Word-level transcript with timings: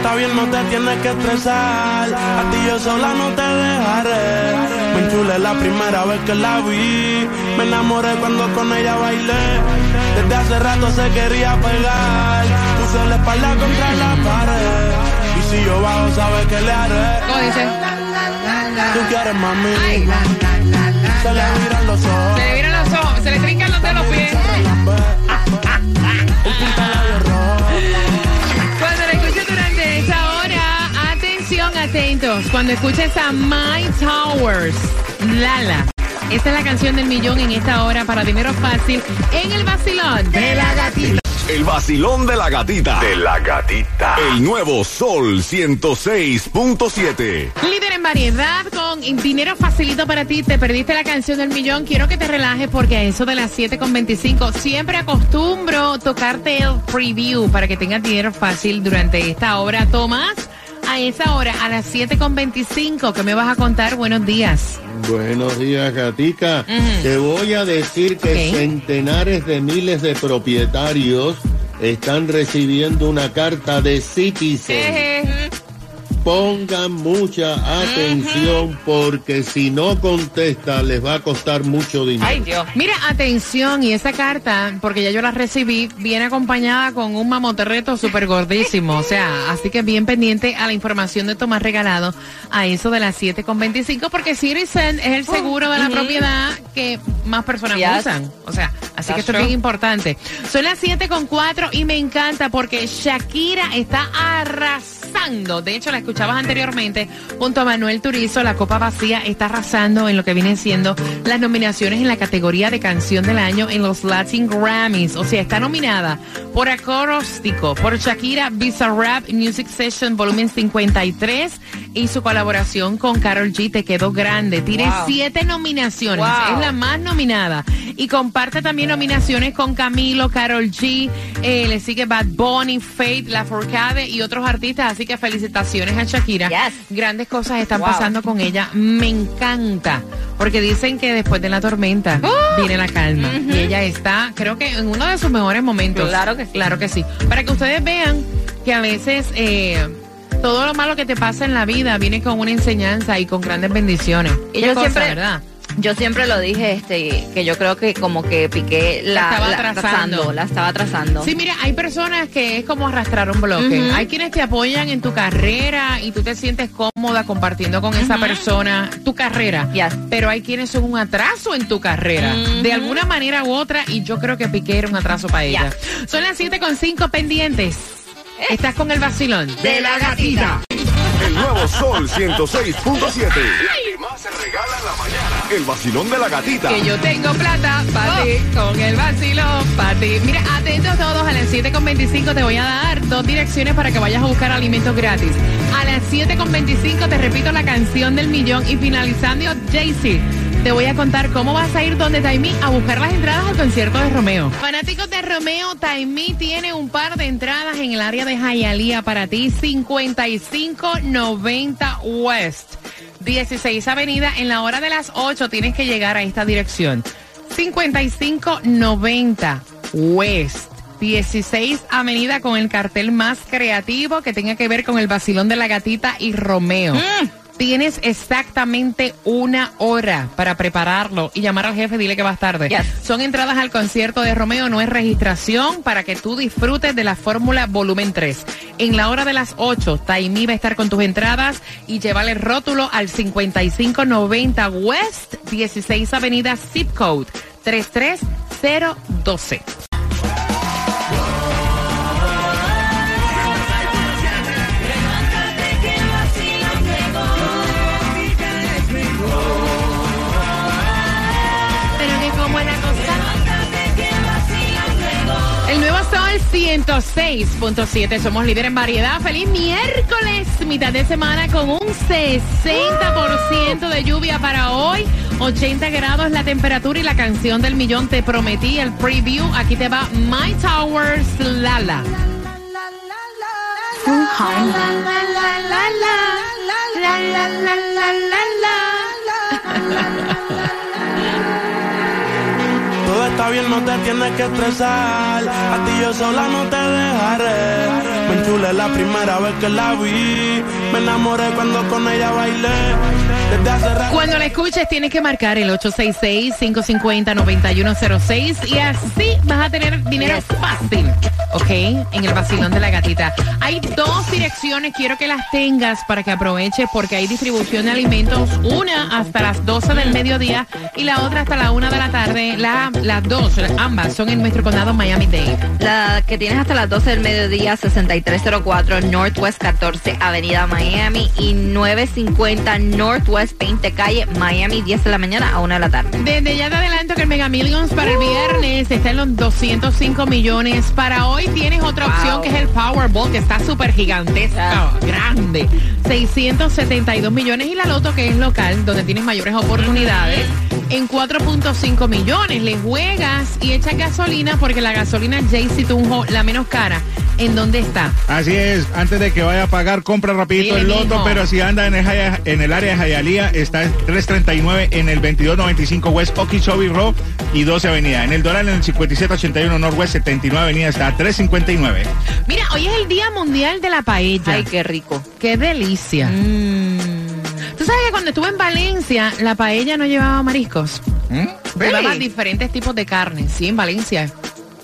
Está 0.00 0.14
bien, 0.14 0.34
no 0.34 0.44
te 0.46 0.64
tienes 0.70 0.98
que 1.02 1.10
estresar. 1.10 2.08
A 2.40 2.42
ti 2.50 2.58
yo 2.66 2.78
sola 2.78 3.12
no 3.14 3.28
te 3.38 3.42
dejaré. 3.42 4.56
Me 4.94 4.98
enchulé 5.04 5.38
la 5.38 5.52
primera 5.54 6.04
vez 6.06 6.20
que 6.26 6.34
la 6.34 6.60
vi. 6.60 7.28
Me 7.56 7.64
enamoré 7.64 8.12
cuando 8.14 8.48
con 8.54 8.72
ella 8.72 8.96
bailé. 8.96 9.44
Desde 10.16 10.34
hace 10.34 10.58
rato 10.58 10.90
se 10.90 11.06
quería 11.10 11.54
pegar. 11.60 12.44
Puse 12.78 13.00
la 13.10 13.16
espalda 13.16 13.48
contra 13.62 13.88
la 14.02 14.10
pared. 14.26 14.90
Y 15.38 15.42
si 15.50 15.64
yo 15.66 15.82
bajo, 15.82 16.14
sabes 16.14 16.46
que 16.46 16.60
le 16.62 16.72
haré. 16.72 17.04
¿Cómo 17.26 17.38
dice? 17.46 17.62
Tú 18.94 19.00
quieres 19.10 19.34
mami. 19.34 19.74
Ay. 19.86 20.08
Se 21.22 21.32
le 21.34 21.44
viran 21.60 21.86
los 21.86 22.00
ojos. 22.06 22.38
Se 22.38 22.46
le 22.46 22.54
viran 22.54 22.72
los 22.72 22.92
ojos, 22.98 23.22
se 23.22 23.30
le 23.30 23.38
trincan 23.38 23.70
los 23.72 23.82
de 23.82 23.92
los 23.92 24.06
pies. 24.06 24.30
Cuando 32.50 32.72
escuches 32.72 33.16
a 33.16 33.32
My 33.32 33.88
Towers, 33.98 34.74
Lala. 35.38 35.86
Esta 36.30 36.50
es 36.50 36.54
la 36.54 36.62
canción 36.62 36.94
del 36.94 37.06
millón 37.06 37.40
en 37.40 37.50
esta 37.50 37.84
hora 37.84 38.04
para 38.04 38.24
dinero 38.24 38.52
fácil 38.52 39.02
en 39.32 39.52
el 39.52 39.64
vacilón 39.64 40.30
de 40.30 40.54
la 40.54 40.74
gatita. 40.74 41.20
El 41.48 41.64
vacilón 41.64 42.26
de 42.26 42.36
la 42.36 42.50
gatita. 42.50 43.00
De 43.00 43.16
la 43.16 43.38
gatita. 43.38 44.16
El 44.32 44.44
nuevo 44.44 44.84
Sol 44.84 45.38
106.7. 45.38 47.52
Líder 47.62 47.92
en 47.94 48.02
variedad 48.02 48.66
con 48.66 49.00
dinero 49.00 49.56
facilito 49.56 50.06
para 50.06 50.26
ti. 50.26 50.42
Te 50.42 50.58
perdiste 50.58 50.92
la 50.92 51.04
canción 51.04 51.38
del 51.38 51.48
millón. 51.48 51.86
Quiero 51.86 52.06
que 52.06 52.18
te 52.18 52.28
relajes 52.28 52.68
porque 52.68 52.98
a 52.98 53.02
eso 53.02 53.24
de 53.24 53.34
las 53.34 53.58
7.25 53.58 54.52
siempre 54.52 54.98
acostumbro 54.98 55.98
tocarte 55.98 56.58
el 56.58 56.80
preview 56.92 57.50
para 57.50 57.66
que 57.66 57.78
tengas 57.78 58.02
dinero 58.02 58.30
fácil 58.30 58.84
durante 58.84 59.30
esta 59.30 59.58
hora. 59.58 59.86
Tomás, 59.86 60.50
a 60.90 60.98
esa 60.98 61.36
hora, 61.36 61.54
a 61.64 61.68
las 61.68 61.94
7.25, 61.94 63.12
¿qué 63.12 63.22
me 63.22 63.34
vas 63.34 63.48
a 63.48 63.54
contar? 63.54 63.94
Buenos 63.94 64.26
días. 64.26 64.80
Buenos 65.08 65.56
días, 65.56 65.94
Gatica. 65.94 66.66
Te 67.02 67.16
voy 67.16 67.54
a 67.54 67.64
decir 67.64 68.18
que 68.18 68.50
centenares 68.50 69.46
de 69.46 69.60
miles 69.60 70.02
de 70.02 70.16
propietarios 70.16 71.36
están 71.80 72.26
recibiendo 72.26 73.08
una 73.08 73.32
carta 73.32 73.80
de 73.80 74.00
Citizen. 74.00 75.39
Pongan 76.24 76.92
mucha 76.92 77.54
atención 77.82 78.78
porque 78.84 79.42
si 79.42 79.70
no 79.70 79.98
contesta 80.00 80.82
les 80.82 81.04
va 81.04 81.14
a 81.14 81.20
costar 81.20 81.64
mucho 81.64 82.04
dinero. 82.04 82.44
Dios. 82.44 82.66
Mira, 82.74 82.94
atención, 83.08 83.82
y 83.82 83.92
esa 83.92 84.12
carta, 84.12 84.72
porque 84.80 85.02
ya 85.02 85.10
yo 85.10 85.22
la 85.22 85.30
recibí, 85.30 85.88
viene 85.98 86.26
acompañada 86.26 86.92
con 86.92 87.16
un 87.16 87.28
mamoterreto 87.28 87.96
súper 87.96 88.26
gordísimo. 88.26 88.96
O 88.98 89.02
sea, 89.02 89.50
así 89.50 89.70
que 89.70 89.82
bien 89.82 90.06
pendiente 90.06 90.54
a 90.56 90.66
la 90.66 90.72
información 90.72 91.26
de 91.26 91.34
Tomás 91.36 91.62
regalado 91.62 92.14
a 92.50 92.66
eso 92.66 92.90
de 92.90 93.00
las 93.00 93.20
7.25, 93.20 94.10
porque 94.10 94.34
Citizen 94.34 94.98
es 95.00 95.06
el 95.06 95.24
seguro 95.26 95.70
de 95.70 95.78
la 95.78 95.88
propiedad 95.88 96.50
que 96.74 96.98
más 97.24 97.44
personas 97.44 97.76
Yes. 97.78 98.00
usan. 98.00 98.32
O 98.46 98.52
sea, 98.52 98.72
así 98.96 99.12
que 99.14 99.20
esto 99.20 99.32
es 99.32 99.38
bien 99.38 99.50
importante. 99.50 100.16
Son 100.50 100.64
las 100.64 100.78
7.4 100.82 101.68
y 101.72 101.84
me 101.84 101.96
encanta 101.96 102.48
porque 102.50 102.86
Shakira 102.86 103.74
está 103.76 104.08
arrasando. 104.14 105.62
De 105.62 105.76
hecho, 105.76 105.90
la 105.90 105.98
escuchabas 106.10 106.38
anteriormente 106.38 107.08
junto 107.38 107.60
a 107.60 107.64
Manuel 107.64 108.00
Turizo. 108.00 108.42
La 108.42 108.54
Copa 108.54 108.78
Vacía 108.78 109.20
está 109.24 109.44
arrasando 109.46 110.08
en 110.08 110.16
lo 110.16 110.24
que 110.24 110.34
vienen 110.34 110.56
siendo 110.56 110.96
las 111.24 111.38
nominaciones 111.38 112.00
en 112.00 112.08
la 112.08 112.16
categoría 112.16 112.70
de 112.70 112.80
canción 112.80 113.24
del 113.24 113.38
año 113.38 113.68
en 113.70 113.82
los 113.82 114.02
Latin 114.02 114.48
Grammys. 114.48 115.14
O 115.14 115.22
sea, 115.24 115.40
está 115.40 115.60
nominada 115.60 116.18
por 116.52 116.68
Acróstico, 116.68 117.74
por 117.76 117.96
Shakira 117.98 118.50
Bizarrap 118.50 119.30
Music 119.30 119.68
Session 119.68 120.16
Volumen 120.16 120.48
53 120.48 121.52
y 121.94 122.08
su 122.08 122.22
colaboración 122.22 122.98
con 122.98 123.20
Carol 123.20 123.52
G. 123.52 123.70
Te 123.70 123.84
quedó 123.84 124.10
grande. 124.10 124.62
Tiene 124.62 124.84
Wow. 124.86 124.92
siete 125.06 125.44
nominaciones. 125.44 126.18
Wow. 126.24 126.54
Es 126.54 126.60
la 126.60 126.72
más 126.72 126.98
nominada. 126.98 127.64
Y 127.96 128.08
comparte 128.08 128.62
también 128.62 128.88
nominaciones 128.88 129.54
con 129.54 129.74
Camilo, 129.74 130.30
Carol 130.30 130.70
G, 130.70 131.10
eh, 131.42 131.66
le 131.68 131.78
sigue 131.80 132.06
Bad 132.06 132.26
Bunny, 132.28 132.80
Faith, 132.80 133.28
La 133.28 133.44
Forcade 133.44 134.08
y 134.08 134.22
otros 134.22 134.48
artistas. 134.48 134.92
Así 134.92 135.04
que 135.06 135.18
felicitaciones 135.18 135.96
a 136.00 136.04
Shakira. 136.04 136.48
Yes. 136.48 136.74
Grandes 136.90 137.28
cosas 137.28 137.60
están 137.60 137.80
Wow. 137.80 137.90
pasando 137.90 138.22
con 138.22 138.40
ella. 138.40 138.68
Me 138.72 139.08
encanta. 139.08 140.02
Porque 140.38 140.60
dicen 140.60 140.98
que 140.98 141.12
después 141.12 141.40
de 141.42 141.48
la 141.48 141.60
tormenta 141.60 142.20
viene 142.56 142.76
la 142.76 142.88
calma. 142.88 143.28
Y 143.34 143.58
ella 143.58 143.82
está, 143.82 144.32
creo 144.34 144.56
que 144.58 144.68
en 144.78 144.88
uno 144.88 145.06
de 145.06 145.18
sus 145.18 145.30
mejores 145.30 145.62
momentos. 145.62 146.08
Claro 146.08 146.36
que 146.36 146.44
sí. 146.46 146.52
Claro 146.52 146.78
que 146.78 146.88
sí. 146.88 147.04
Para 147.28 147.44
que 147.44 147.52
ustedes 147.52 147.82
vean 147.84 148.24
que 148.64 148.72
a 148.74 148.80
veces 148.80 149.26
eh, 149.34 149.86
todo 150.42 150.66
lo 150.66 150.74
malo 150.74 150.96
que 150.96 151.04
te 151.06 151.16
pasa 151.16 151.44
en 151.44 151.54
la 151.54 151.66
vida 151.66 151.98
viene 151.98 152.22
con 152.22 152.38
una 152.40 152.50
enseñanza 152.50 153.18
y 153.18 153.26
con 153.26 153.40
grandes 153.40 153.70
bendiciones. 153.72 154.32
Y 154.54 154.60
yo 154.62 154.68
cosa, 154.68 154.80
siempre, 154.80 155.08
¿verdad? 155.08 155.42
Yo 155.80 155.94
siempre 155.94 156.26
lo 156.26 156.38
dije, 156.38 156.72
este, 156.72 157.26
que 157.32 157.44
yo 157.44 157.56
creo 157.56 157.76
que 157.76 157.94
como 157.94 158.22
que 158.22 158.48
Piqué 158.48 159.02
la, 159.04 159.30
estaba 159.30 159.56
trazando. 159.56 160.32
la 160.32 160.42
estaba 160.44 160.72
trazando. 160.72 161.24
Sí, 161.24 161.34
mira, 161.34 161.54
hay 161.62 161.72
personas 161.72 162.28
que 162.28 162.58
es 162.58 162.64
como 162.64 162.88
arrastrar 162.88 163.30
un 163.30 163.40
bloque. 163.40 163.90
Hay 163.94 164.06
quienes 164.06 164.30
te 164.30 164.42
apoyan 164.42 164.88
en 164.88 165.00
tu 165.00 165.12
carrera 165.12 166.00
y 166.02 166.12
tú 166.12 166.22
te 166.22 166.34
sientes 166.34 166.70
cómoda 166.70 167.24
compartiendo 167.24 167.80
con 167.80 167.94
esa 167.94 168.18
persona 168.18 168.90
tu 169.04 169.14
carrera. 169.14 169.70
Yes. 169.72 169.94
Pero 170.08 170.28
hay 170.28 170.42
quienes 170.42 170.70
son 170.70 170.84
un 170.84 170.98
atraso 170.98 171.54
en 171.54 171.66
tu 171.68 171.80
carrera, 171.80 172.34
de 172.34 172.72
alguna 172.72 173.04
manera 173.04 173.44
u 173.44 173.52
otra, 173.52 173.84
y 173.88 174.02
yo 174.02 174.18
creo 174.18 174.36
que 174.36 174.48
Piqué 174.48 174.78
era 174.78 174.88
un 174.88 174.96
atraso 174.96 175.28
para 175.28 175.44
ella. 175.44 175.70
Son 176.06 176.22
las 176.22 176.36
7 176.36 176.58
con 176.60 176.76
5 176.76 177.08
pendientes. 177.08 177.76
Estás 178.48 178.74
con 178.74 178.90
el 178.90 178.98
vacilón. 179.00 179.48
de 179.62 179.80
la 179.80 179.98
gatita. 179.98 180.62
El 181.24 181.34
nuevo 181.34 181.68
Sol 181.68 182.08
106.7. 182.08 183.89
El 185.50 185.64
vacilón 185.64 186.08
de 186.08 186.16
la 186.16 186.28
gatita. 186.28 186.68
Que 186.68 186.84
yo 186.84 186.96
tengo 187.00 187.32
plata 187.32 187.84
para 187.92 188.22
ti, 188.22 188.38
con 188.54 188.78
el 188.78 188.94
vacilón 188.94 189.66
para 189.76 189.98
ti. 189.98 190.12
Mira, 190.24 190.40
atentos 190.56 190.96
todos, 190.96 191.26
a 191.26 191.32
las 191.32 191.52
7.25 191.52 192.34
te 192.34 192.44
voy 192.44 192.56
a 192.56 192.62
dar 192.62 193.08
dos 193.08 193.26
direcciones 193.26 193.74
para 193.74 193.90
que 193.90 193.98
vayas 193.98 194.22
a 194.22 194.26
buscar 194.26 194.52
alimentos 194.52 194.94
gratis. 194.94 195.32
A 195.76 195.84
las 195.84 196.04
7.25 196.04 197.08
te 197.08 197.18
repito 197.18 197.50
la 197.50 197.64
canción 197.64 198.14
del 198.14 198.28
millón 198.28 198.64
y 198.68 198.76
finalizando 198.76 199.50
Jay-Z. 199.72 200.20
Te 200.62 200.70
voy 200.70 200.84
a 200.84 200.94
contar 200.94 201.30
cómo 201.30 201.52
vas 201.52 201.74
a 201.74 201.82
ir 201.82 201.96
donde 201.96 202.20
Taimí 202.20 202.54
a 202.62 202.68
buscar 202.68 203.00
las 203.00 203.12
entradas 203.12 203.48
al 203.48 203.56
concierto 203.56 203.98
de 203.98 204.08
Romeo. 204.10 204.50
Fanáticos 204.50 205.10
de 205.10 205.20
Romeo, 205.22 205.74
Taimí 205.74 206.34
tiene 206.34 206.74
un 206.74 206.90
par 206.90 207.16
de 207.16 207.24
entradas 207.24 207.76
en 207.78 207.92
el 207.92 208.00
área 208.00 208.24
de 208.24 208.36
Hialeah 208.36 209.02
para 209.02 209.26
ti, 209.26 209.50
5590 209.50 211.98
West. 212.04 212.79
16 213.20 213.86
Avenida. 213.88 214.32
En 214.36 214.48
la 214.48 214.62
hora 214.62 214.80
de 214.80 214.90
las 214.90 215.12
8 215.14 215.48
tienes 215.48 215.74
que 215.74 215.86
llegar 215.86 216.16
a 216.16 216.22
esta 216.22 216.44
dirección. 216.44 217.02
5590 217.54 219.62
West. 219.92 220.70
16 221.00 221.80
Avenida 221.90 222.40
con 222.40 222.58
el 222.58 222.68
cartel 222.68 223.10
más 223.10 223.38
creativo 223.48 224.20
que 224.20 224.32
tenga 224.32 224.56
que 224.56 224.68
ver 224.68 224.84
con 224.84 224.98
el 224.98 225.06
vacilón 225.06 225.48
de 225.48 225.56
la 225.56 225.66
gatita 225.66 226.16
y 226.18 226.32
Romeo. 226.32 226.94
Tienes 227.60 228.00
exactamente 228.02 229.14
una 229.22 229.74
hora 229.76 230.30
para 230.34 230.56
prepararlo 230.56 231.30
y 231.34 231.42
llamar 231.42 231.66
al 231.66 231.74
jefe, 231.74 231.98
dile 231.98 232.16
que 232.16 232.22
vas 232.22 232.38
tarde. 232.38 232.70
Yes. 232.70 232.86
Son 233.04 233.20
entradas 233.20 233.58
al 233.58 233.70
concierto 233.70 234.22
de 234.22 234.34
Romeo, 234.34 234.70
no 234.70 234.80
es 234.80 234.88
registración 234.88 235.82
para 235.82 236.02
que 236.02 236.16
tú 236.16 236.36
disfrutes 236.36 236.96
de 236.96 237.04
la 237.04 237.16
Fórmula 237.16 237.66
Volumen 237.66 238.14
3. 238.14 238.46
En 238.78 238.96
la 238.96 239.10
hora 239.10 239.26
de 239.26 239.34
las 239.34 239.56
8, 239.58 240.00
Taimi 240.06 240.46
va 240.46 240.52
a 240.52 240.56
estar 240.56 240.74
con 240.74 240.88
tus 240.88 241.02
entradas 241.02 241.60
y 241.86 241.98
llevarle 241.98 242.32
el 242.32 242.40
rótulo 242.40 242.88
al 242.94 243.10
5590 243.10 244.70
West 244.70 245.34
16 245.50 246.14
Avenida 246.14 246.56
Zip 246.56 246.90
Code 246.94 247.26
33012. 247.64 249.89
106.7. 266.70 268.20
Somos 268.20 268.44
líder 268.44 268.66
en 268.66 268.76
variedad. 268.76 269.20
Feliz 269.20 269.48
miércoles, 269.48 270.46
mitad 270.64 270.92
de 270.92 271.04
semana 271.04 271.48
con 271.48 271.68
un 271.68 271.80
60% 271.80 273.88
de 273.88 274.04
lluvia 274.04 274.38
para 274.38 274.70
hoy. 274.70 275.04
80 275.40 275.90
grados 275.90 276.30
la 276.30 276.44
temperatura 276.44 277.00
y 277.00 277.02
la 277.02 277.16
canción 277.16 277.60
del 277.60 277.74
millón. 277.74 278.06
Te 278.06 278.22
prometí 278.22 278.78
el 278.78 278.92
preview. 278.92 279.52
Aquí 279.56 279.74
te 279.74 279.88
va 279.88 280.08
My 280.12 280.54
Towers 280.62 281.40
Lala. 281.40 282.04
Está 293.30 293.50
bien, 293.50 293.70
no 293.70 293.78
te 293.82 293.96
tienes 293.98 294.32
que 294.32 294.42
estresar. 294.42 295.42
A 295.48 295.84
ti 295.84 295.92
yo 296.02 296.12
sola 296.12 296.48
no 296.48 296.62
te 296.68 296.76
dejaré. 296.76 297.88
Me 298.28 298.40
enchulé 298.40 298.72
la 298.72 298.88
primera 298.88 299.38
vez 299.38 299.54
que 299.60 299.68
la 299.68 299.94
vi. 299.94 300.62
Me 300.92 300.98
enamoré 300.98 301.44
cuando 301.54 301.86
con 301.88 302.06
ella 302.08 302.30
bailé. 302.32 302.68
Desde 303.50 303.70
hace 303.70 303.94
rato. 303.94 304.14
Cuando 304.14 304.38
la 304.38 304.44
escuches 304.46 304.88
tienes 304.88 305.10
que 305.10 305.20
marcar 305.20 305.58
el 305.58 305.70
866-550-9106 305.70 308.68
y 308.68 308.78
así 308.78 309.36
vas 309.44 309.66
a 309.66 309.70
tener 309.70 310.02
dinero 310.04 310.40
fácil, 310.42 311.10
¿ok? 311.52 311.70
En 312.12 312.24
el 312.24 312.32
vacilón 312.32 312.70
de 312.72 312.80
la 312.80 312.90
gatita. 312.90 313.34
Hay 313.60 313.80
dos 313.96 314.30
direcciones, 314.30 314.92
quiero 314.96 315.16
que 315.18 315.26
las 315.26 315.50
tengas 315.50 316.00
para 316.06 316.22
que 316.22 316.30
aproveches 316.30 316.86
porque 316.92 317.16
hay 317.16 317.26
distribución 317.26 317.86
de 317.86 317.90
alimentos, 317.92 318.48
una 318.62 319.18
hasta 319.18 319.42
las 319.42 319.64
12 319.66 319.94
del 319.94 320.12
mediodía 320.12 320.66
y 320.96 321.04
la 321.04 321.20
otra 321.22 321.40
hasta 321.42 321.56
la 321.56 321.72
1 321.72 321.90
de 321.90 321.96
la 321.98 322.08
tarde. 322.10 322.56
La- 322.56 322.90
las 323.02 323.22
dos, 323.24 323.52
ambas 323.78 324.14
son 324.14 324.28
en 324.28 324.40
nuestro 324.40 324.62
condado 324.62 324.94
Miami-Dade. 324.94 325.58
La 325.80 326.22
que 326.26 326.38
tienes 326.38 326.58
hasta 326.58 326.74
las 326.74 326.88
12 326.88 327.10
del 327.10 327.20
mediodía, 327.20 327.76
6304 327.76 329.00
Northwest 329.02 329.58
14 329.58 330.16
Avenida 330.20 330.66
Miami 330.66 330.79
y 330.84 331.52
950 331.52 332.78
Northwest 332.78 333.58
20 333.58 333.92
Calle 333.92 334.26
Miami, 334.38 334.80
10 334.82 335.04
de 335.04 335.10
la 335.10 335.18
mañana 335.18 335.50
a 335.52 335.60
1 335.60 335.74
de 335.74 335.80
la 335.80 335.90
tarde. 335.90 336.18
Desde 336.24 336.56
ya 336.56 336.70
te 336.70 336.76
adelanto 336.76 337.14
que 337.14 337.22
el 337.22 337.28
Mega 337.28 337.48
Millions 337.50 337.92
para 337.92 338.12
el 338.12 338.18
viernes 338.18 338.90
está 338.90 339.10
en 339.10 339.16
los 339.18 339.36
205 339.36 340.26
millones. 340.26 340.86
Para 340.94 341.26
hoy 341.26 341.48
tienes 341.48 341.82
otra 341.82 342.06
Wow. 342.06 342.14
opción 342.16 342.42
que 342.42 342.48
es 342.48 342.54
el 342.54 342.68
Powerball, 342.68 343.30
que 343.30 343.38
está 343.38 343.60
súper 343.60 343.92
gigantesca, 343.92 344.90
grande. 345.02 345.68
672 346.08 347.30
millones 347.30 347.66
y 347.68 347.74
la 347.74 347.84
Loto, 347.84 348.14
que 348.14 348.28
es 348.28 348.36
local, 348.36 348.84
donde 348.86 349.02
tienes 349.02 349.22
mayores 349.24 349.54
oportunidades. 349.54 350.46
En 350.88 351.06
4.5 351.08 352.08
millones 352.08 352.62
le 352.62 352.76
juegas 352.78 353.58
y 353.60 353.72
echas 353.72 353.96
gasolina 353.96 354.56
porque 354.58 354.80
la 354.80 354.92
gasolina 354.92 355.40
JC 355.40 355.86
Tunjo, 355.86 356.24
la 356.30 356.42
menos 356.42 356.66
cara, 356.66 357.00
¿en 357.38 357.54
dónde 357.54 357.78
está? 357.78 358.12
Así 358.26 358.56
es, 358.56 358.86
antes 358.96 359.20
de 359.20 359.32
que 359.32 359.42
vaya 359.42 359.64
a 359.64 359.66
pagar, 359.68 360.02
compra 360.02 360.32
rapidito 360.32 360.69
El 360.76 360.88
loto, 360.88 361.22
pero 361.24 361.46
si 361.46 361.60
anda 361.60 361.86
en 361.86 361.94
el, 361.94 362.04
Jaya- 362.04 362.40
en 362.44 362.60
el 362.62 362.72
área 362.72 362.92
de 362.92 362.96
Jayalía, 362.98 363.50
está 363.50 363.82
en 363.84 363.92
339 364.06 364.88
en 364.92 365.08
el 365.08 365.16
2295 365.20 366.10
West 366.10 366.36
Okeechobee 366.38 366.88
Road 366.88 367.14
y 367.54 367.64
12 367.64 367.88
Avenida. 367.88 368.24
En 368.24 368.32
el 368.32 368.42
Doral, 368.42 368.68
en 368.68 368.76
el 368.76 368.82
5781 368.82 369.78
Northwest 369.78 370.12
79 370.14 370.62
Avenida, 370.64 370.88
está 370.88 371.08
a 371.08 371.16
359. 371.16 372.02
Mira, 372.46 372.64
hoy 372.72 372.86
es 372.86 372.92
el 372.94 373.08
Día 373.08 373.30
Mundial 373.30 373.80
de 373.80 373.90
la 373.90 374.02
Paella. 374.02 374.52
Ay, 374.54 374.64
qué 374.64 374.82
rico. 374.82 375.22
¡Qué 375.38 375.56
delicia! 375.56 376.28
Mm. 376.28 376.98
Tú 377.78 377.84
sabes 377.84 378.00
que 378.06 378.10
cuando 378.10 378.30
estuve 378.30 378.48
en 378.48 378.58
Valencia, 378.58 379.32
la 379.40 379.54
paella 379.54 379.96
no 379.96 380.04
llevaba 380.06 380.42
mariscos. 380.42 381.00
¿Mm? 381.30 381.46
Llevaba 381.80 382.10
Really? 382.10 382.18
diferentes 382.18 382.70
tipos 382.70 382.94
de 382.94 383.06
carne. 383.06 383.46
Sí, 383.48 383.68
en 383.68 383.76
Valencia, 383.76 384.30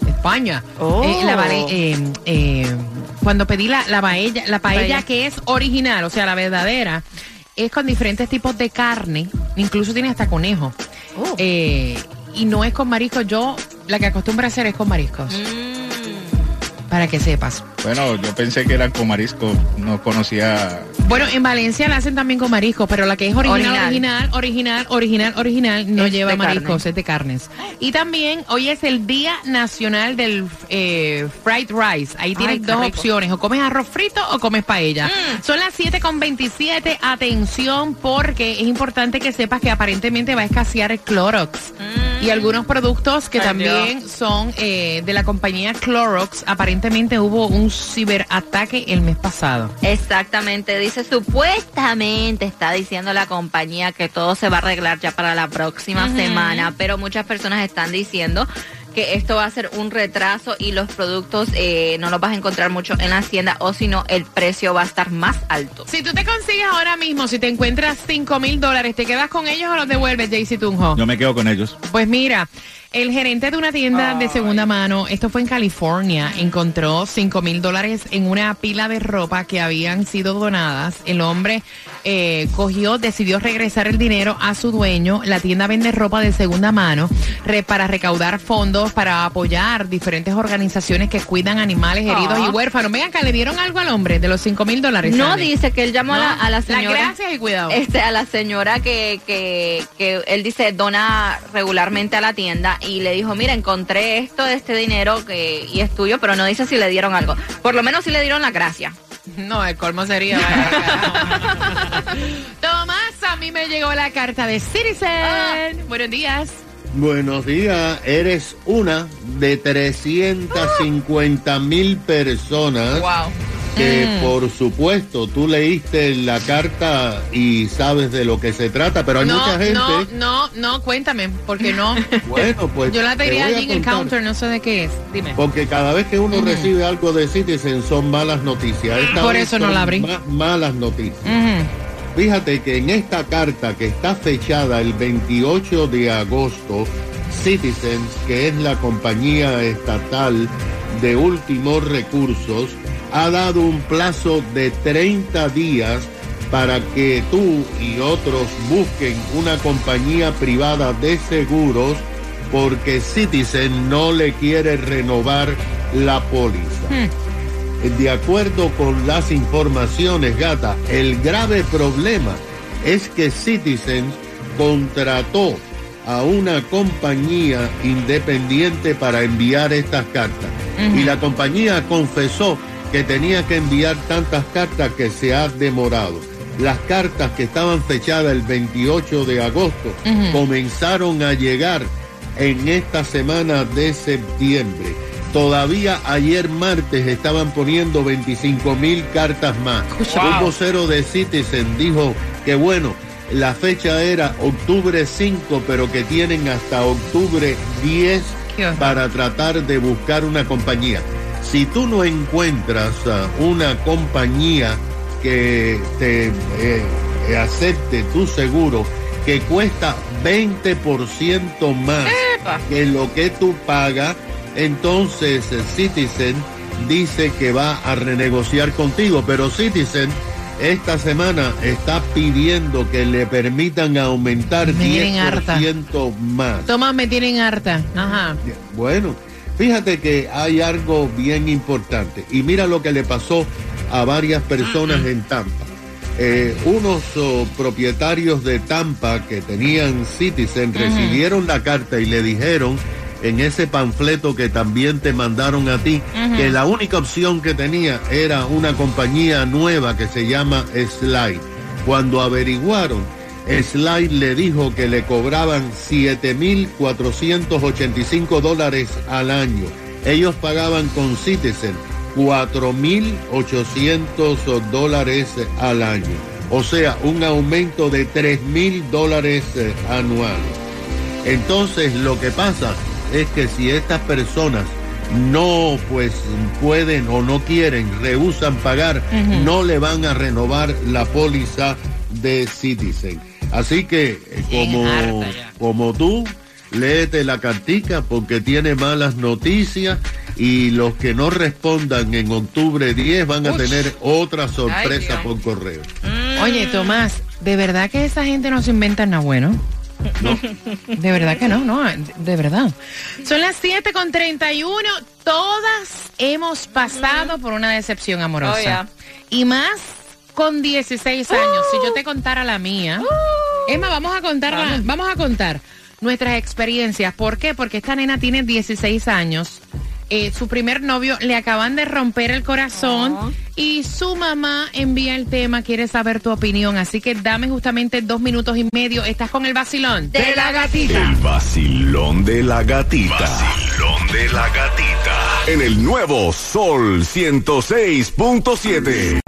España. 0.07 0.63
Oh. 0.81 1.03
Eh, 1.05 1.25
la 1.25 1.37
vale- 1.37 1.67
eh, 1.69 1.97
eh, 2.25 2.67
cuando 3.27 3.45
pedí 3.45 3.67
la, 3.67 3.83
la 3.89 4.01
paella, 4.01 4.45
la 4.47 4.61
paella 4.61 4.81
Paella. 4.83 5.03
que 5.03 5.27
es 5.27 5.35
original, 5.47 6.05
o 6.05 6.11
sea, 6.11 6.27
la 6.27 6.37
verdadera, 6.37 7.03
es 7.57 7.73
con 7.73 7.85
diferentes 7.85 8.29
tipos 8.29 8.57
de 8.57 8.71
carne. 8.71 9.27
Incluso 9.57 9.93
tiene 9.93 10.11
hasta 10.11 10.29
conejo. 10.29 10.73
Oh. 11.19 11.35
Eh, 11.37 11.99
y 12.37 12.45
no 12.45 12.63
es 12.63 12.73
con 12.73 12.89
mariscos. 12.89 13.27
Yo 13.27 13.57
la 13.89 13.99
que 13.99 14.07
acostumbro 14.07 14.45
a 14.45 14.47
hacer 14.47 14.67
es 14.67 14.77
con 14.77 14.89
mariscos. 14.89 15.35
Mm. 15.35 15.66
Para 16.91 17.09
que 17.09 17.19
sepas. 17.19 17.65
Bueno, 17.83 18.15
yo 18.17 18.35
pensé 18.35 18.65
que 18.65 18.75
eran 18.75 18.91
con 18.91 19.09
marisco, 19.09 19.53
no 19.77 20.03
conocía. 20.03 20.83
Bueno, 21.09 21.25
en 21.33 21.43
Valencia 21.43 21.89
la 21.89 21.97
hacen 21.97 22.15
también 22.15 22.39
con 22.39 22.51
mariscos, 22.51 22.89
pero 22.89 23.07
la 23.07 23.17
que 23.17 23.29
es 23.29 23.35
original, 23.37 23.87
Original. 23.87 24.31
original, 24.33 24.87
original, 24.87 24.87
original, 24.91 25.35
original, 25.37 25.97
no 25.97 26.05
Es 26.07 26.13
lleva 26.13 26.37
mariscos, 26.37 26.83
carne. 26.83 26.89
es 26.91 26.95
de 26.95 27.05
carnes. 27.05 27.51
Y 27.81 27.93
también 27.93 28.45
hoy 28.49 28.69
es 28.69 28.83
el 28.85 29.07
Día 29.07 29.35
Nacional 29.45 30.17
del 30.17 30.49
eh, 30.69 31.29
Fried 31.45 31.71
Rice. 31.71 32.17
Ahí 32.19 32.35
tienes 32.35 32.55
Ay, 32.55 32.59
dos 32.61 32.81
rico. 32.85 32.97
opciones, 32.99 33.31
o 33.33 33.39
comes 33.39 33.61
arroz 33.61 33.87
frito 33.89 34.21
o 34.33 34.39
comes 34.39 34.65
paella. 34.65 35.11
Son 35.45 35.59
las 35.59 35.75
7 35.75 36.01
con 36.01 36.19
27, 36.21 36.99
atención, 37.03 37.95
porque 37.95 38.53
es 38.53 38.61
importante 38.67 39.21
que 39.21 39.33
sepas 39.33 39.61
que 39.61 39.71
aparentemente 39.71 40.35
va 40.35 40.43
a 40.43 40.45
escasear 40.47 40.93
el 40.93 41.01
Clorox. 41.01 41.73
Y 42.23 42.31
algunos 42.31 42.67
productos 42.67 43.29
que 43.29 43.41
Ay, 43.41 43.47
también 43.47 44.09
son 44.09 44.53
eh, 44.57 45.03
de 45.05 45.13
la 45.13 45.25
compañía 45.25 45.75
Clorox, 45.75 46.45
aparentemente 46.47 47.19
hubo 47.19 47.47
un 47.47 47.71
ciberataque 47.71 48.85
el 48.89 49.01
mes 49.03 49.17
pasado. 49.17 49.71
Exactamente, 49.83 50.79
dice 50.79 51.05
supuestamente 51.05 52.45
está 52.45 52.73
diciendo 52.73 53.13
la 53.13 53.27
compañía 53.27 53.93
que 53.93 54.09
todo 54.09 54.35
se 54.35 54.49
va 54.49 54.57
a 54.57 54.61
arreglar 54.61 54.99
ya 55.01 55.13
para 55.13 55.35
la 55.35 55.49
próxima 55.49 56.09
semana, 56.15 56.75
pero 56.77 56.99
muchas 56.99 57.27
personas 57.27 57.65
están 57.65 57.93
diciendo 57.93 58.47
que 58.97 59.13
esto 59.13 59.37
va 59.37 59.45
a 59.45 59.51
ser 59.51 59.69
un 59.77 59.91
retraso 59.91 60.57
y 60.59 60.73
los 60.73 60.91
productos 60.91 61.51
eh, 61.53 61.99
no 62.01 62.09
los 62.09 62.19
vas 62.19 62.33
a 62.33 62.35
encontrar 62.35 62.71
mucho 62.71 62.95
en 62.99 63.11
la 63.11 63.19
hacienda 63.19 63.59
o 63.61 63.75
si 63.75 63.89
no 63.89 64.05
el 64.09 64.25
precio 64.25 64.73
va 64.73 64.81
a 64.81 64.85
estar 64.87 65.11
más 65.11 65.37
alto. 65.51 65.85
Si 65.87 66.03
tú 66.03 66.15
te 66.15 66.25
consigues 66.25 66.65
ahora 66.73 66.97
mismo, 66.97 67.29
si 67.29 67.39
te 67.39 67.47
encuentras 67.47 67.99
5 68.07 68.41
mil 68.41 68.59
dólares, 68.59 68.97
¿te 68.97 69.05
quedas 69.05 69.29
con 69.29 69.49
ellos 69.49 69.71
o 69.71 69.77
los 69.77 69.87
devuelves, 69.87 70.31
Jaycee 70.31 70.57
Tunjo? 70.57 70.97
Yo 70.97 71.05
me 71.05 71.19
quedo 71.19 71.35
con 71.35 71.47
ellos. 71.47 71.77
Pues 71.93 72.09
mira, 72.09 72.49
el 73.03 73.13
gerente 73.13 73.51
de 73.51 73.57
una 73.59 73.73
tienda 73.73 74.15
de 74.15 74.29
segunda 74.29 74.65
mano, 74.65 75.07
esto 75.07 75.29
fue 75.29 75.43
en 75.43 75.47
California, 75.47 76.33
encontró 76.39 77.05
5 77.05 77.43
mil 77.43 77.61
dólares 77.61 78.03
en 78.11 78.27
una 78.27 78.55
pila 78.55 78.89
de 78.89 78.99
ropa 79.01 79.45
que 79.45 79.61
habían 79.61 80.07
sido 80.07 80.33
donadas. 80.33 80.97
El 81.05 81.21
hombre 81.21 81.63
eh, 82.05 82.49
cogió, 82.57 82.97
decidió 82.97 83.39
regresar 83.39 83.87
el 83.87 83.99
dinero 83.99 84.39
a 84.41 84.55
su 84.55 84.71
dueño. 84.73 85.21
La 85.25 85.41
tienda 85.41 85.67
vende 85.67 85.93
ropa 85.93 86.21
de 86.23 86.33
segunda 86.33 86.73
mano 86.73 87.11
re- 87.45 87.63
para 87.63 87.87
recaudar 87.87 88.39
fondos 88.39 88.93
para 88.95 89.27
apoyar 89.27 89.89
diferentes 89.91 90.33
organizaciones 90.35 91.11
que 91.11 91.21
cuidan 91.21 91.59
animales 91.59 92.05
heridos 92.07 92.39
y 92.39 92.51
huérfanos. 92.51 92.91
Venga, 92.91 93.07
acá 93.09 93.21
le 93.23 93.33
dieron 93.33 93.59
algo 93.59 93.79
al 93.79 93.89
hombre 93.89 94.19
de 94.21 94.29
los 94.29 94.41
5 94.41 94.65
mil 94.65 94.81
dólares. 94.81 95.15
No 95.15 95.37
dice 95.37 95.71
que 95.71 95.85
él 95.85 95.93
llamó 95.93 96.15
a, 96.15 96.19
la, 96.19 96.33
a 96.33 96.49
la 96.49 96.63
señora. 96.63 96.99
gracias 97.09 97.33
y 97.35 97.39
cuidado. 97.39 97.71
Este, 97.73 98.01
a 98.01 98.11
la 98.11 98.25
señora 98.25 98.81
que, 98.81 99.21
que, 99.27 99.85
que 99.99 100.23
él 100.27 100.43
dice 100.43 100.73
dona 100.73 101.39
regularmente 101.53 102.17
a 102.17 102.23
la 102.23 102.33
tienda 102.33 102.79
y 102.87 103.01
le 103.01 103.13
dijo, 103.13 103.35
mira, 103.35 103.53
encontré 103.53 104.19
esto 104.19 104.45
de 104.45 104.55
este 104.55 104.75
dinero 104.77 105.25
que, 105.27 105.67
y 105.73 105.81
es 105.81 105.95
tuyo, 105.95 106.19
pero 106.21 106.37
no 106.37 106.45
dice 106.45 106.67
si 106.67 106.77
le 106.77 106.89
dieron 106.89 107.15
algo. 107.15 107.35
Por 107.63 107.75
lo 107.75 107.83
menos 107.83 108.05
si 108.05 108.11
le 108.11 108.21
dieron 108.23 108.43
la 108.43 108.51
gracia. 108.51 108.93
No, 109.37 109.65
el 109.65 109.77
colmo 109.77 110.07
sería. 110.07 110.39
Tomás, 112.61 113.13
a 113.29 113.35
mí 113.37 113.51
me 113.51 113.67
llegó 113.69 113.93
la 113.93 114.11
carta 114.13 114.47
de 114.47 114.61
Citizen. 114.61 115.89
Buenos 115.89 116.11
días. 116.11 116.49
Buenos 116.95 117.45
días, 117.45 118.01
eres 118.07 118.57
una 118.65 119.07
de 119.39 119.57
350 119.59 121.59
mil 121.59 121.97
personas 121.99 123.01
Wow. 123.01 123.31
Que 123.77 124.07
Mm. 124.07 124.25
por 124.25 124.51
supuesto 124.51 125.27
tú 125.29 125.47
leíste 125.47 126.15
la 126.17 126.41
carta 126.41 127.23
y 127.33 127.67
sabes 127.69 128.11
de 128.11 128.25
lo 128.25 128.41
que 128.41 128.53
se 128.53 128.71
trata, 128.71 129.05
pero 129.05 129.21
hay 129.21 129.27
no, 129.27 129.35
mucha 129.39 129.59
gente. 129.59 129.75
no, 129.75 130.05
no, 130.13 130.49
no, 130.57 130.83
cuéntame, 130.83 131.29
porque 131.47 131.73
no. 131.73 131.95
Bueno, 132.29 132.69
pues 132.75 132.93
Yo 132.93 133.03
la 133.03 133.11
a 133.11 133.13
allí 133.15 133.65
en 133.65 133.71
el 133.71 133.83
counter, 133.83 134.23
no 134.23 134.35
sé 134.35 134.47
de 134.47 134.61
qué 134.61 134.85
es. 134.85 134.91
Dime. 135.13 135.35
Porque 135.37 135.67
cada 135.67 135.93
vez 135.93 136.07
que 136.07 136.19
uno 136.19 136.41
recibe 136.41 136.85
algo 136.85 137.13
de 137.13 137.29
Citizen 137.29 137.83
son 137.83 138.11
malas 138.11 138.43
noticias. 138.43 138.99
Esta 138.99 139.23
Por 139.23 139.37
eso 139.37 139.59
no 139.59 139.71
la 139.71 139.83
abrí. 139.83 140.01
ma- 140.01 140.23
malas 140.29 140.75
noticias. 140.75 141.17
Fíjate 142.17 142.63
que 142.63 142.79
en 142.79 142.89
esta 142.91 143.25
carta 143.25 143.75
que 143.75 143.87
está 143.89 144.15
fechada 144.15 144.81
el 144.81 144.95
28 144.95 145.87
de 145.87 146.11
agosto, 146.11 146.87
Citizens, 147.43 148.09
que 148.27 148.49
es 148.49 148.55
la 148.57 148.75
compañía 148.77 149.63
estatal 149.63 150.49
de 151.03 151.15
últimos 151.17 151.85
recursos, 151.87 152.71
ha 153.17 153.31
dado 153.31 153.63
un 153.63 153.81
plazo 153.81 154.43
de 154.53 154.71
30 154.71 155.49
días 155.49 156.07
para 156.51 156.81
que 156.95 157.23
tú 157.31 157.65
y 157.81 157.99
otros 157.99 158.47
busquen 158.69 159.17
una 159.35 159.57
compañía 159.57 160.33
privada 160.33 160.93
de 160.93 161.19
seguros 161.19 161.97
porque 162.53 163.01
Citizen 163.01 163.89
no 163.89 164.13
le 164.13 164.35
quiere 164.35 164.77
renovar 164.77 165.49
la 165.95 166.21
póliza. 166.25 167.09
De 167.99 168.11
acuerdo 168.11 168.71
con 168.77 169.07
las 169.07 169.33
informaciones, 169.33 170.37
gata, 170.37 170.77
el 170.91 171.19
grave 171.23 171.65
problema 171.73 172.35
es 172.85 173.09
que 173.09 173.31
Citizen 173.31 174.05
contrató 174.59 175.57
a 176.07 176.23
una 176.23 176.61
compañía 176.65 177.67
independiente 177.83 178.95
para 178.95 179.23
enviar 179.23 179.73
estas 179.73 180.05
cartas. 180.13 180.51
Y 180.95 181.05
la 181.05 181.19
compañía 181.19 181.83
confesó 181.89 182.59
que 182.93 183.03
tenía 183.05 183.47
que 183.47 183.57
enviar 183.57 183.97
tantas 184.09 184.45
cartas 184.55 184.93
que 184.93 185.11
se 185.11 185.35
ha 185.35 185.49
demorado. 185.49 186.21
Las 186.59 186.79
cartas 186.89 187.31
que 187.33 187.43
estaban 187.45 187.83
fechadas 187.85 188.33
el 188.33 188.43
28 188.43 189.25
de 189.27 189.43
agosto 189.43 189.93
comenzaron 190.33 191.23
a 191.23 191.35
llegar 191.35 191.83
en 192.39 192.69
esta 192.69 193.05
semana 193.05 193.65
de 193.65 193.93
septiembre. 193.93 194.95
Todavía 195.33 196.01
ayer 196.07 196.49
martes 196.49 197.07
estaban 197.07 197.51
poniendo 197.53 198.03
25 198.03 198.75
mil 198.77 199.05
cartas 199.13 199.55
más. 199.61 199.85
Un 200.41 200.47
vocero 200.47 200.87
de 200.87 201.03
Citizen 201.03 201.77
dijo 201.77 202.15
que 202.47 202.55
bueno, 202.55 202.95
la 203.33 203.53
fecha 203.53 204.03
era 204.03 204.35
octubre 204.41 205.05
5, 205.05 205.63
pero 205.67 205.91
que 205.93 206.05
tienen 206.05 206.49
hasta 206.49 206.85
octubre 206.85 207.55
10 207.83 208.23
Qué 208.57 208.67
horror. 208.67 208.79
para 208.79 209.09
tratar 209.11 209.63
de 209.67 209.77
buscar 209.79 210.25
una 210.25 210.47
compañía. 210.47 211.03
Si 211.51 211.65
tú 211.67 211.87
no 211.87 212.05
encuentras 212.05 212.95
ah, 213.07 213.29
una 213.39 213.77
compañía 213.85 214.77
que 215.23 215.81
te 215.99 216.27
eh, 216.59 216.83
acepte 217.39 218.03
tu 218.13 218.27
seguro, 218.27 218.85
que 219.25 219.41
cuesta 219.41 219.97
20% 220.25 221.75
más 221.75 222.07
que 222.69 222.87
lo 222.87 223.13
que 223.15 223.31
tú 223.31 223.55
pagas, 223.67 224.17
entonces 224.55 225.51
eh, 225.53 225.63
Citizen 225.75 226.37
dice 226.89 227.33
que 227.39 227.53
va 227.53 227.79
a 227.79 227.95
renegociar 227.95 228.73
contigo, 228.73 229.25
pero 229.27 229.51
Citizen 229.51 230.11
esta 230.61 230.99
semana 230.99 231.53
está 231.63 232.01
pidiendo 232.15 232.91
que 232.91 233.05
le 233.05 233.27
permitan 233.27 233.99
aumentar 233.99 234.69
Me 234.69 234.85
tienen 234.85 235.19
harta. 235.19 235.59
10% 235.59 236.17
más. 236.17 236.65
Toma, 236.65 236.93
me 236.93 237.07
tienen 237.07 237.41
harta. 237.41 237.83
Ajá. 237.95 238.37
Bueno, 238.75 239.15
fíjate 239.57 240.01
que 240.01 240.29
hay 240.33 240.61
algo 240.61 241.09
bien 241.17 241.49
importante 241.49 242.25
y 242.31 242.43
mira 242.43 242.67
lo 242.67 242.83
que 242.83 242.93
le 242.93 243.05
pasó 243.05 243.47
a 243.91 244.05
varias 244.05 244.43
personas 244.43 245.05
en 245.07 245.23
Tampa. 245.23 245.65
Eh, 246.19 246.57
unos 246.65 247.03
oh, 247.17 247.47
propietarios 247.59 248.43
de 248.43 248.59
Tampa 248.59 249.27
que 249.27 249.43
tenían 249.43 250.07
Citizen 250.07 250.73
recibieron 250.73 251.47
la 251.47 251.63
carta 251.63 252.01
y 252.01 252.07
le 252.07 252.23
dijeron 252.23 252.79
en 253.23 253.41
ese 253.41 253.67
panfleto 253.67 254.35
que 254.35 254.49
también 254.49 255.01
te 255.01 255.13
mandaron 255.13 255.69
a 255.69 255.79
ti 255.79 256.01
que 256.37 256.49
la 256.49 256.65
única 256.65 256.99
opción 256.99 257.41
que 257.41 257.55
tenía 257.55 258.01
era 258.11 258.47
una 258.47 258.75
compañía 258.75 259.45
nueva 259.47 259.97
que 259.97 260.07
se 260.07 260.27
llama 260.27 260.65
Slide. 260.75 261.41
Cuando 261.85 262.21
averiguaron, 262.21 263.05
Slide 263.47 264.13
le 264.13 264.35
dijo 264.35 264.75
que 264.75 264.89
le 264.89 265.05
cobraban 265.05 265.71
7.485 265.73 268.41
dólares 268.41 268.89
al 269.09 269.31
año. 269.31 269.67
Ellos 270.05 270.35
pagaban 270.35 270.89
con 270.89 271.17
Citizen 271.17 271.77
4.800 272.17 274.71
dólares 274.71 275.29
al 275.61 275.83
año. 275.83 276.17
O 276.51 276.63
sea, 276.63 276.97
un 277.03 277.23
aumento 277.23 277.91
de 277.91 278.09
3.000 278.09 278.91
dólares 278.91 279.45
eh, 279.57 279.75
anuales. 279.91 280.39
Entonces 281.25 281.95
lo 281.95 282.19
que 282.21 282.31
pasa 282.31 282.75
es 283.13 283.27
que 283.29 283.49
si 283.49 283.71
estas 283.71 284.01
personas 284.03 284.65
no 285.31 285.79
pues 285.91 286.13
pueden 286.61 287.09
o 287.09 287.23
no 287.23 287.41
quieren, 287.41 287.89
rehusan 288.01 288.57
pagar, 288.57 289.03
no 289.45 289.63
le 289.63 289.79
van 289.79 290.05
a 290.05 290.15
renovar 290.15 290.75
la 290.87 291.05
póliza 291.05 291.77
de 292.11 292.47
Citizen. 292.47 293.21
Así 293.53 293.85
que 293.85 294.21
eh, 294.31 294.45
como, 294.51 295.25
como 295.59 295.93
tú, 295.93 296.25
léete 296.71 297.25
la 297.25 297.39
cartica 297.39 298.03
porque 298.03 298.41
tiene 298.41 298.75
malas 298.75 299.17
noticias 299.17 299.99
y 300.37 300.71
los 300.71 300.95
que 300.95 301.15
no 301.15 301.31
respondan 301.31 302.13
en 302.15 302.31
octubre 302.31 302.93
10 302.95 303.27
van 303.27 303.47
a 303.47 303.57
tener 303.57 303.97
otra 304.01 304.49
sorpresa 304.49 305.23
por 305.23 305.41
correo. 305.41 305.83
Oye, 306.43 306.67
Tomás, 306.67 307.23
¿de 307.41 307.57
verdad 307.57 307.91
que 307.91 308.05
esa 308.05 308.25
gente 308.25 308.51
no 308.51 308.63
se 308.63 308.71
inventa 308.71 309.07
nada 309.07 309.23
bueno? 309.23 309.59
¿no? 310.21 310.39
De 310.89 311.11
verdad 311.11 311.39
que 311.39 311.49
no, 311.49 311.59
no, 311.65 311.83
de 311.85 312.37
verdad. 312.37 312.71
Son 313.25 313.41
las 313.41 313.57
7 313.61 313.93
con 313.93 314.13
31. 314.13 314.77
Todas 315.25 316.11
hemos 316.19 316.67
pasado 316.67 317.39
por 317.39 317.53
una 317.53 317.71
decepción 317.71 318.21
amorosa. 318.21 318.53
Oh, 318.53 318.63
yeah. 318.63 318.89
Y 319.31 319.45
más 319.45 319.81
con 320.37 320.63
16 320.63 321.29
años. 321.33 321.65
Si 321.73 321.79
yo 321.85 321.93
te 321.93 322.05
contara 322.05 322.45
la 322.45 322.61
mía. 322.61 323.03
Emma, 323.69 323.89
vamos 323.89 324.15
a 324.17 324.21
contar, 324.21 324.53
la- 324.53 324.81
vamos 324.85 325.09
a 325.09 325.17
contar 325.17 325.61
nuestras 326.01 326.37
experiencias. 326.39 327.13
¿Por 327.15 327.37
qué? 327.39 327.53
Porque 327.55 327.79
esta 327.79 327.97
nena 327.97 328.19
tiene 328.19 328.45
16 328.45 329.09
años. 329.09 329.61
Eh, 330.09 330.31
su 330.33 330.47
primer 330.47 330.83
novio 330.83 331.19
le 331.21 331.35
acaban 331.35 331.75
de 331.75 331.85
romper 331.85 332.31
el 332.31 332.45
corazón 332.45 333.17
Oh. 333.21 333.33
y 333.57 333.83
su 333.83 334.15
mamá 334.15 334.69
envía 334.73 335.17
el 335.17 335.27
tema, 335.27 335.63
quiere 335.63 335.89
saber 335.89 336.21
tu 336.21 336.31
opinión. 336.31 336.77
Así 336.77 337.01
que 337.01 337.17
dame 337.17 337.49
justamente 337.49 338.03
dos 338.03 338.21
minutos 338.21 338.57
y 338.57 338.69
medio. 338.73 339.03
Estás 339.05 339.31
con 339.31 339.45
el 339.47 339.53
vacilón. 339.55 340.13
De 340.13 340.37
la 340.37 340.53
gatita. 340.53 341.03
El 341.11 341.17
vacilón 341.17 342.25
de 342.25 342.45
la 342.45 342.63
gatita. 342.63 343.19
Vacilón 343.19 344.07
de 344.13 344.29
la 344.29 344.49
gatita. 344.51 345.43
En 345.49 345.61
el 345.63 345.83
nuevo 345.83 346.33
Sol 346.33 347.05
106.7. 347.05 349.19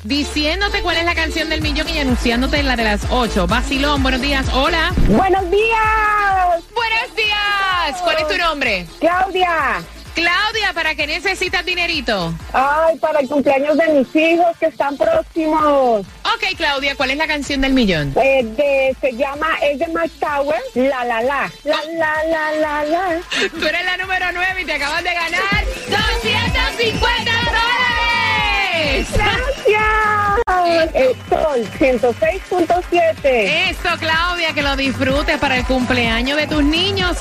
Diciéndote 0.04 0.82
cuál 0.82 0.98
es 0.98 1.06
la 1.06 1.16
canción 1.16 1.50
del 1.50 1.62
millón 1.62 1.88
y 1.88 1.98
anunciándote 1.98 2.62
la 2.62 2.76
de 2.76 2.84
las 2.84 3.02
8. 3.10 3.48
Vacilón, 3.48 4.04
buenos 4.04 4.22
días. 4.22 4.46
Hola. 4.54 4.94
Buenos 5.08 5.50
días. 5.50 6.63
Buenos 6.76 7.16
días. 7.16 8.02
¿Cuál 8.04 8.18
es 8.20 8.28
tu 8.28 8.38
nombre? 8.38 8.86
Claudia. 9.00 9.82
Claudia, 10.13 10.74
¿para 10.74 10.94
qué 10.94 11.08
necesitas 11.08 11.66
dinerito? 11.66 12.34
Ay, 12.52 12.98
para 13.00 13.22
el 13.22 13.28
cumpleaños 13.28 13.78
de 13.78 13.88
mis 13.88 14.16
hijos 14.16 14.56
que 14.60 14.68
están 14.68 14.96
próximos. 14.96 16.06
Ok, 16.36 16.56
Claudia, 16.56 16.96
¿cuál 16.96 17.12
es 17.12 17.18
la 17.18 17.26
canción 17.26 17.62
del 17.62 17.74
millón? 17.74 18.13
Eh, 18.22 18.44
de, 18.44 18.96
se 19.02 19.16
llama, 19.16 19.48
es 19.63 19.80
de 19.80 19.88
Mike 19.88 20.16
Tower, 20.20 20.62
La 20.76 21.04
La 21.06 21.22
La. 21.22 21.52
La 21.63 21.78
La 21.98 22.24
La 22.26 22.52
La 22.52 22.84
La. 22.84 23.22
Tú 23.50 23.66
eres 23.66 23.86
la 23.86 23.98
número 23.98 24.26
9 24.34 24.62
y 24.62 24.66
te 24.66 24.74
acabas 24.74 25.04
de 25.04 25.13
ganar 25.13 25.66
250 25.89 27.00
dólares. 27.00 27.92
Gracias. 29.12 30.94
El 30.94 31.16
Sol 31.30 31.68
106.7. 31.80 33.70
Eso, 33.70 33.89
Claudia, 34.00 34.54
que 34.54 34.62
lo 34.62 34.76
disfrutes 34.76 35.38
para 35.39 35.58
el 35.58 35.66
cumpleaños 35.66 36.38
de 36.38 36.48
tus 36.48 36.63
niños. 36.63 37.18